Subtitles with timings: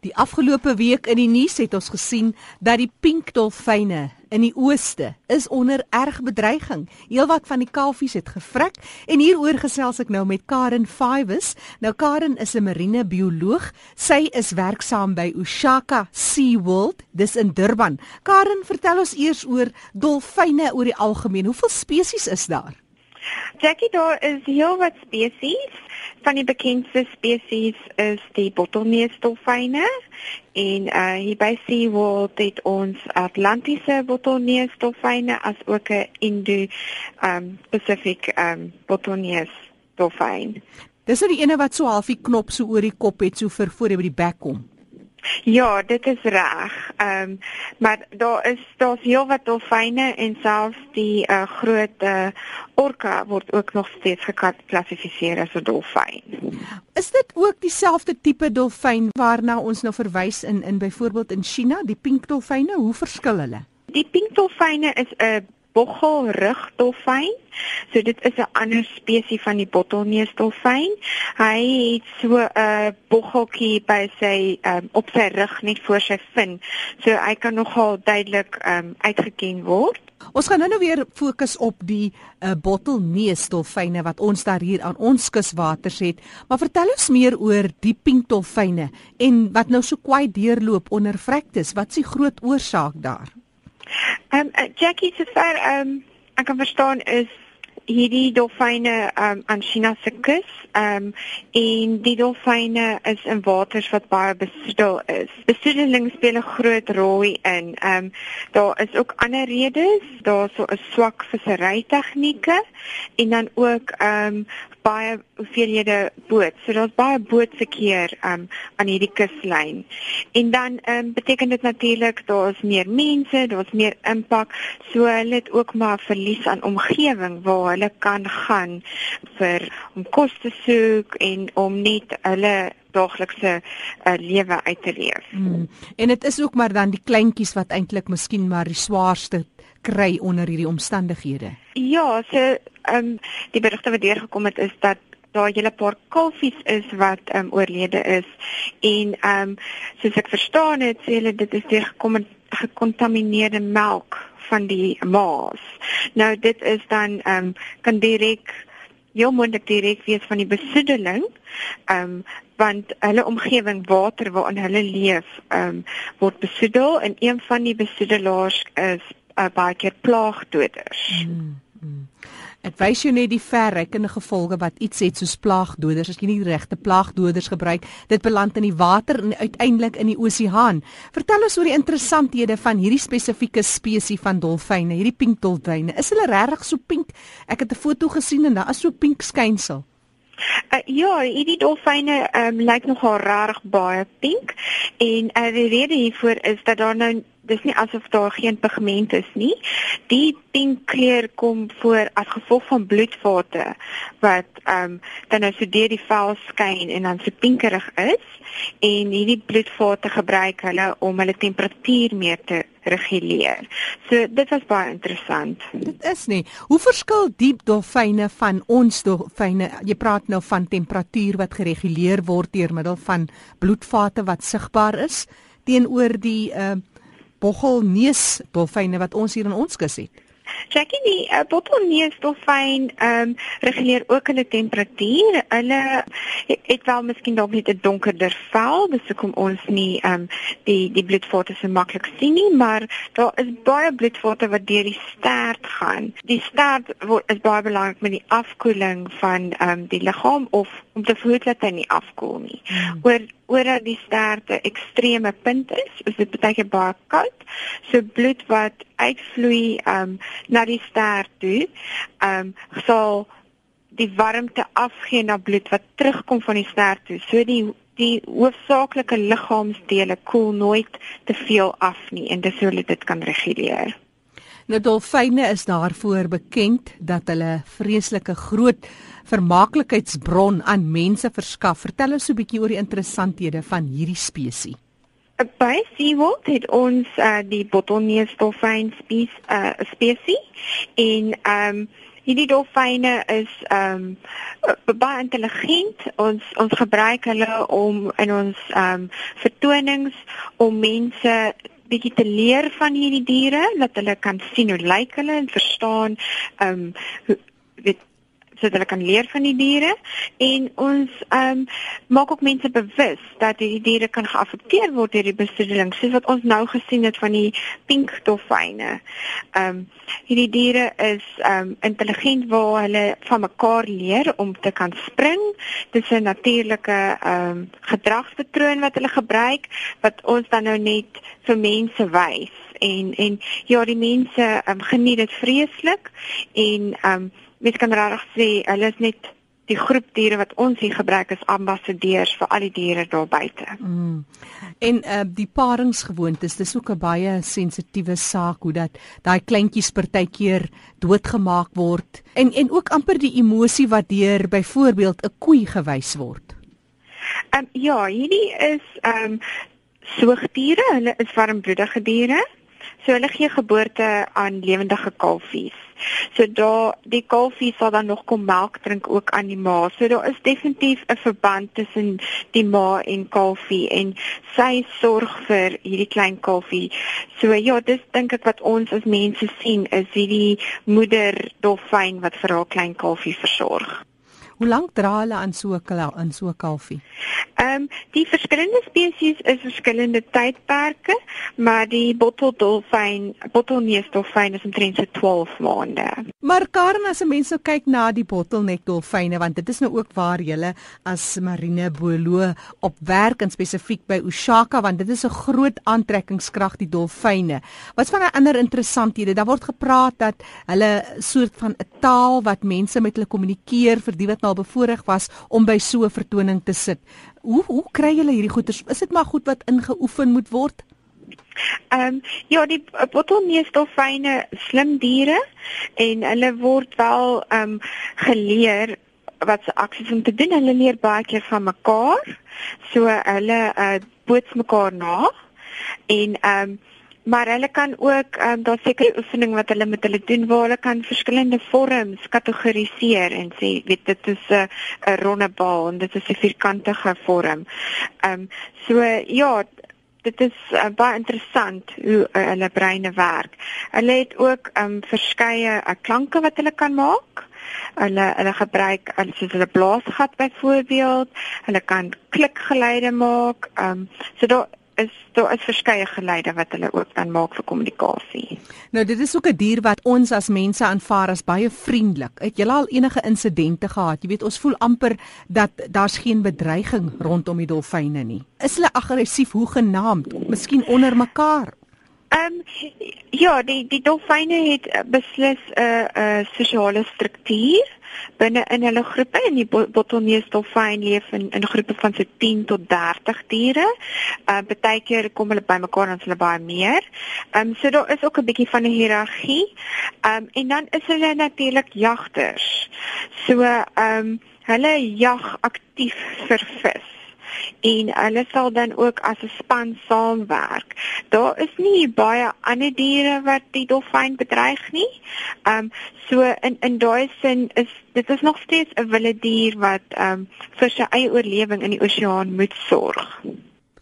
[0.00, 2.30] Die afgelope week in die nuus het ons gesien
[2.64, 6.86] dat die pink dolfyne in die ooste is onder erg bedreiging.
[7.10, 11.52] Heelwat van die kalfies het gevrek en hieroor gesels ek nou met Karen Fives.
[11.84, 13.72] Nou Karen is 'n marine bioloog.
[13.94, 17.98] Sy is werksaam by Ushaka Sea World, dis in Durban.
[18.22, 21.44] Karen, vertel ons eers oor dolfyne oor die algemeen.
[21.44, 22.72] Hoeveel spesies is daar?
[23.58, 25.89] Jackie, daar is heelwat spesies.
[26.22, 29.86] Van die bekendste spesies is die bottelneusdolfyne
[30.52, 36.66] en uh hier by SeaWorld het ons Atlantiese bottelneusdolfyne as ook 'n Indo
[37.24, 40.62] um Pacific um bottelneusdolfyn.
[41.04, 43.70] Dis nou die ene wat so halfie knop so oor die kop het so vir
[43.70, 44.60] voor hy by die bek kom.
[45.44, 46.90] Ja, dit is reg.
[46.96, 47.38] Ehm um,
[47.78, 52.26] maar daar is daar's heelwat dolfyne en selfs die uh, groot uh,
[52.74, 56.22] orka word ook nog steeds geklassifiseer as 'n dolfyn.
[56.92, 61.82] Is dit ook dieselfde tipe dolfyn waarna ons nou verwys in in byvoorbeeld in China,
[61.82, 62.74] die pink dolfyne?
[62.74, 63.64] Hoe verskil hulle?
[63.84, 67.34] Die pink dolfyne is 'n boggelrugdolfyn.
[67.92, 70.92] So dit is 'n ander spesies van die bottelneusdolfyn.
[71.36, 71.60] Hy
[71.92, 76.60] het so 'n uh, boggeltjie by sy um, op sy rug net voor sy vin.
[77.04, 80.00] So hy kan nogal duidelik um, uitgeken word.
[80.32, 85.30] Ons gaan nou-nou weer fokus op die uh, bottelneusdolfyne wat ons daar hier aan ons
[85.32, 86.20] kuswaters het.
[86.48, 91.72] Maar vertel ons meer oor die pinkdolfyne en wat nou so kwai deurloop onder vrektes.
[91.72, 93.39] Wat is die groot oorsaak daar?
[94.30, 97.28] Ehm um, uh, Jackie se ver ehm um, ek kan verstaan is
[97.90, 101.10] hierdie dolfyne um, aan China se kus um,
[101.56, 105.30] en die dolfyne is in waters wat baie besoedel is.
[105.48, 107.74] Besoedeling speel 'n groot rol in.
[107.84, 108.12] Um,
[108.52, 112.64] daar is ook ander redes, daar so 'n swak vissery tegnieke
[113.16, 114.46] en dan ook um,
[114.82, 116.54] baie hoeveelhede boot.
[116.64, 119.84] So daar's baie bootverkeer um aan hierdie kuslyn.
[120.32, 124.54] En dan um beteken dit natuurlik daar's meer mense, daar's meer impak.
[124.92, 128.82] So hulle het ook maar verlies aan omgewing waar hulle kan gaan
[129.38, 135.24] vir om kos te soek en om net hulle daaglikse uh, lewe uit te leef.
[135.30, 135.68] Hmm.
[135.96, 139.44] En dit is ook maar dan die kleintjies wat eintlik miskien maar die swaarste
[139.86, 141.54] kry onder hierdie omstandighede.
[141.72, 142.56] Ja, so
[142.90, 143.18] ehm um,
[143.54, 144.98] die berigte wat deurgekom het is dat
[145.30, 148.26] daar hele paar kalfies is wat ehm um, oorlede is
[148.80, 149.54] en ehm um,
[150.02, 154.18] soos ek verstaan het, sê hulle dit is deurgekom met gekontamineerde melk
[154.50, 155.62] van die maas.
[156.18, 158.54] Nou dit is dan ehm um, kan direk
[159.12, 161.26] jou moontlik direk wees van die besoedeling.
[161.84, 162.22] Ehm um,
[162.60, 165.84] want hulle omgewing water waarin hulle leef ehm um,
[166.18, 169.04] word besoedel en een van die besoedelaars is
[169.38, 171.24] uh, baie keer plaagdoders.
[171.26, 172.08] Mm, mm.
[172.60, 176.40] Dit wys jou net die verrekkende gevolge wat iets het soos plaagdoders as jy nie
[176.42, 180.82] die regte plaagdoders gebruik, dit beland in die water en uiteindelik in die oseaan.
[181.16, 185.96] Vertel ons oor die interessanthede van hierdie spesifieke spesies van dolfyne, hierdie pink dolfyne.
[185.96, 187.14] Is hulle regtig so pink?
[187.48, 189.84] Ek het 'n foto gesien en daar is so pink skynsel.
[190.72, 194.54] Uh, ja, hierdie dolfyne um, lyk nogal rarig baie pink
[194.98, 199.12] en uh, die rede hiervoor is dat daar nou dis nie asof daar geen pigment
[199.12, 199.54] is nie.
[200.12, 203.74] Die pink kleur kom voor as gevolg van bloedvate
[204.20, 208.26] wat ehm um, dan nou so deur die vel skyn en dan so pinkerig is
[208.84, 213.66] en hierdie bloedvate gebruik hulle om hulle temperatuur meer te reguleer.
[214.08, 215.62] So dit was baie interessant.
[215.72, 216.42] Dit is nie.
[216.68, 219.70] Hoe verskil diep dolfyne van ons dolfyne?
[219.86, 223.28] Jy praat nou van temperatuur wat gereguleer word deur middel van
[223.58, 225.26] bloedvate wat sigbaar is
[225.68, 226.86] teenoor die ehm uh,
[227.40, 230.26] boggelneus dolfyne wat ons hier in ons kus het.
[230.68, 233.34] Jackie die uh, bottelneus dolfyn ehm um,
[233.66, 235.42] reguleer ook hulle temperatuur.
[235.48, 235.80] Hulle
[236.46, 240.28] het, het wel miskien dalk net 'n donkerder vel, dis hoekom ons nie ehm um,
[240.64, 245.00] die die bloedvate so maklik sien nie, maar daar is baie bloedvate wat deur die
[245.16, 246.12] stert gaan.
[246.24, 250.68] Die stert word is baie belangrik met die afkoeling van ehm um, die liggaam of
[250.92, 252.60] om te verhoed dat hy nie afkoel nie.
[252.64, 253.02] Hmm.
[253.06, 257.44] Oor oor die stert 'n ekstreme punt is, is dit baie keer baie koud.
[257.90, 261.68] So bloed wat uitvloei um, na die stert toe,
[262.22, 262.54] um,
[262.86, 263.26] sal
[263.88, 267.18] die warmte afgee na bloed wat terugkom van die stert toe.
[267.28, 267.64] So die
[268.00, 270.94] die hoofsaaklike liggaamsdele koel nooit
[271.24, 273.92] te veel af nie en dis hoe hulle dit kan reguleer.
[274.70, 278.84] Nou dolfyne is daarvoor bekend dat hulle vreeslike groot
[279.26, 281.80] vermaaklikheidsbron aan mense verskaf.
[281.82, 284.78] Vertel ons 'n bietjie oor die interessanthede van hierdie spesies.
[285.58, 291.88] By SeaWorld het ons uh, die bottelneusdolfyn spesies uh, spesies en ehm um,
[292.22, 294.14] hierdie dolfyne is ehm
[294.86, 295.98] um, baie intelligent.
[296.16, 299.10] Ons ons gebruik hulle om in ons ehm um,
[299.42, 300.14] vertonings
[300.56, 301.54] om mense
[301.90, 306.16] bietjie te leer van hierdie diere dat hulle kan sien hoe lyk hulle en verstaan
[306.58, 307.38] ehm um,
[307.84, 308.08] weet
[308.60, 309.94] sodat hulle kan leer van die diere
[310.38, 311.66] en ons ehm um,
[312.06, 316.28] maak ook mense bewus dat die diere kan geaffekteer word deur die besoedeling soos wat
[316.32, 317.54] ons nou gesien het van die
[317.90, 319.00] pink dolfyne.
[319.52, 319.82] Ehm um,
[320.26, 325.42] hierdie diere is ehm um, intelligent waar hulle van mekaar leer om te kan spring.
[325.90, 329.68] Dit is 'n natuurlike ehm um, gedragspatroon wat hulle gebruik
[330.00, 335.16] wat ons dan nou net vir mense wys en en ja die mense um, geniet
[335.16, 336.10] dit vreeslik
[336.52, 337.30] en um
[337.60, 339.30] mens kan regtig sê hulle is net
[339.70, 343.66] die groep diere wat ons hier gebruik as ambassadeurs vir al die diere daar buite.
[343.78, 344.24] Mm.
[344.82, 350.68] En uh die paringsgewoontes, dis ook 'n baie sensitiewe saak hoe dat daai kleintjies partykeer
[350.98, 356.56] doodgemaak word en en ook amper die emosie wat deur byvoorbeeld 'n koei gewys word.
[357.50, 359.40] Ehm um, ja, hierdie is ehm um,
[360.18, 362.46] soogdiere, hulle is warmbloedige diere.
[363.04, 365.78] So hulle gee geboorte aan lewendige kalfies.
[366.36, 369.88] So daar die kalfie sal dan nog kom melk drink ook aan die ma.
[369.98, 372.18] So daar is definitief 'n verband tussen
[372.50, 374.14] die ma en kalfie en
[374.56, 376.90] sy sorg vir hierdie klein kalfie.
[377.40, 382.36] So ja, dis dink ek wat ons as mense sien is hierdie moeder dolfyn wat
[382.36, 384.09] vir haar klein kalfie versorg.
[384.60, 387.00] Hoe lank dra hulle aan so 'n in so 'n kalfie?
[387.54, 391.16] Ehm um, die verskillende spesies is verskillende tydperke,
[391.56, 396.08] maar die botteldolfyn, bottelneusdolfyn is omtrent so 12 maande.
[396.40, 400.12] Maar Karen, as 'n mens sou kyk na die bottelnekdolfyne, want dit is nou ook
[400.14, 400.74] waar jy
[401.04, 406.76] as marine bioloog op werk en spesifiek by Ushaka, want dit is 'n groot aantrekkingskrag
[406.76, 407.60] die dolfyne.
[407.94, 409.34] Wat's van 'n ander interessanthede?
[409.34, 410.34] Daar word gepraat dat
[410.66, 414.58] hulle soort van 'n taal wat mense met hulle kommunikeer vir die wat nou al
[414.58, 417.00] bevoorreg was om by so 'n vertoning te sit.
[417.42, 418.82] Hoe hoe kry julle hierdie goeters?
[418.86, 420.82] Is dit maar goed wat ingeoefen moet word?
[421.88, 425.38] Ehm um, ja, die bottelneusdolfyne slim diere
[425.94, 427.80] en hulle word wel ehm um,
[428.26, 428.96] geleer
[429.46, 430.52] wat se aksies om te doen.
[430.52, 432.38] Hulle leer baie keer van mekaar.
[432.92, 433.98] So hulle uh,
[434.28, 435.30] boots mekaar na
[436.06, 436.78] en ehm um,
[437.30, 440.80] maar hulle kan ook um, daar seker oefening wat hulle met hulle doen waar hulle
[440.86, 444.66] kan verskillende vorms kategoriseer en sê weet dit is 'n
[445.10, 447.66] 'n ronde bal en dit is 'n vierkantige vorm.
[448.20, 448.48] Ehm um,
[448.86, 449.64] so ja,
[450.22, 453.54] dit is uh, baie interessant hoe uh, hulle breine werk.
[453.90, 457.46] Hulle het ook um, verskeie uh, klanke wat hulle kan maak.
[457.94, 461.28] Hulle hulle gebruik uh, soos hulle blaasgat byvoorbeeld.
[461.68, 463.70] Hulle kan klikgeluide maak.
[463.78, 464.08] Um,
[464.40, 464.68] so daar
[465.02, 468.58] is daar is verskeie geleide wat hulle ook dan maak vir kommunikasie.
[468.90, 472.38] Nou dit is ook 'n dier wat ons as mense aanvaar as baie vriendelik.
[472.38, 474.22] Het jy al enige insidente gehad?
[474.22, 475.16] Jy weet ons voel amper
[475.48, 478.42] dat daar's geen bedreiging rondom die dolfyne nie.
[478.58, 480.48] Is hulle aggressief hoe genaamd?
[480.48, 481.74] Miskien onder mekaar?
[482.28, 482.62] Ehm um,
[483.30, 487.98] ja, die die dolfyne het beslis 'n uh, 'n uh, sosiale struktuur
[488.40, 492.88] binne in hulle groepe en die bottelneusdolfyn leef in in groepe van so 10 tot
[492.88, 493.86] 30 diere.
[494.46, 497.06] Uh baie keer kom hulle bymekaar en hulle baie meer.
[497.56, 499.66] Um so daar is ook 'n bietjie van 'n hiërargie.
[500.32, 502.90] Um en dan is hulle natuurlik jagters.
[503.46, 503.62] So
[503.94, 506.16] um hulle jag aktief
[506.48, 507.19] vir vis
[507.80, 510.94] en hulle sal dan ook as 'n span saamwerk.
[511.28, 515.12] Daar is nie baie ander diere wat die dolfyn bedreig nie.
[515.62, 515.90] Ehm um,
[516.28, 520.32] so in in daai sin is dit is nog steeds 'n wilde dier wat ehm
[520.32, 523.42] um, vir sy eie oorlewing in die oseaan moet sorg.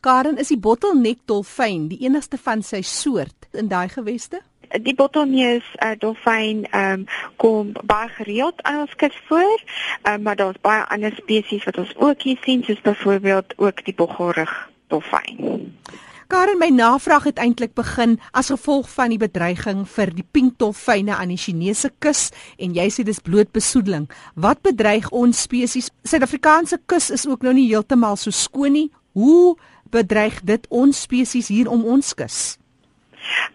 [0.00, 4.40] Karen is die bottelnek dolfyn die enigste van sy soort in daai geweste?
[4.82, 7.06] Die bottleneus uh, dolfyn um,
[7.36, 9.62] kom baie gereeld aan ons kus voor,
[10.02, 13.94] um, maar daar's baie ander spesies wat ons ook hier sien, soos byvoorbeeld ook die
[13.94, 14.52] boggelrug
[14.88, 15.72] dolfyn.
[16.28, 21.14] Karen, my navraag het eintlik begin as gevolg van die bedreiging vir die pink dolfyne
[21.16, 22.26] aan die Chinese kus
[22.60, 24.04] en jy sê dis bloot besoedeling.
[24.36, 25.88] Wat bedreig ons spesies?
[26.04, 28.90] Suid-Afrikaanse kus is ook nou nie heeltemal so skoon nie.
[29.16, 29.56] Hoe
[29.88, 32.58] bedreig dit ons spesies hier om ons kus?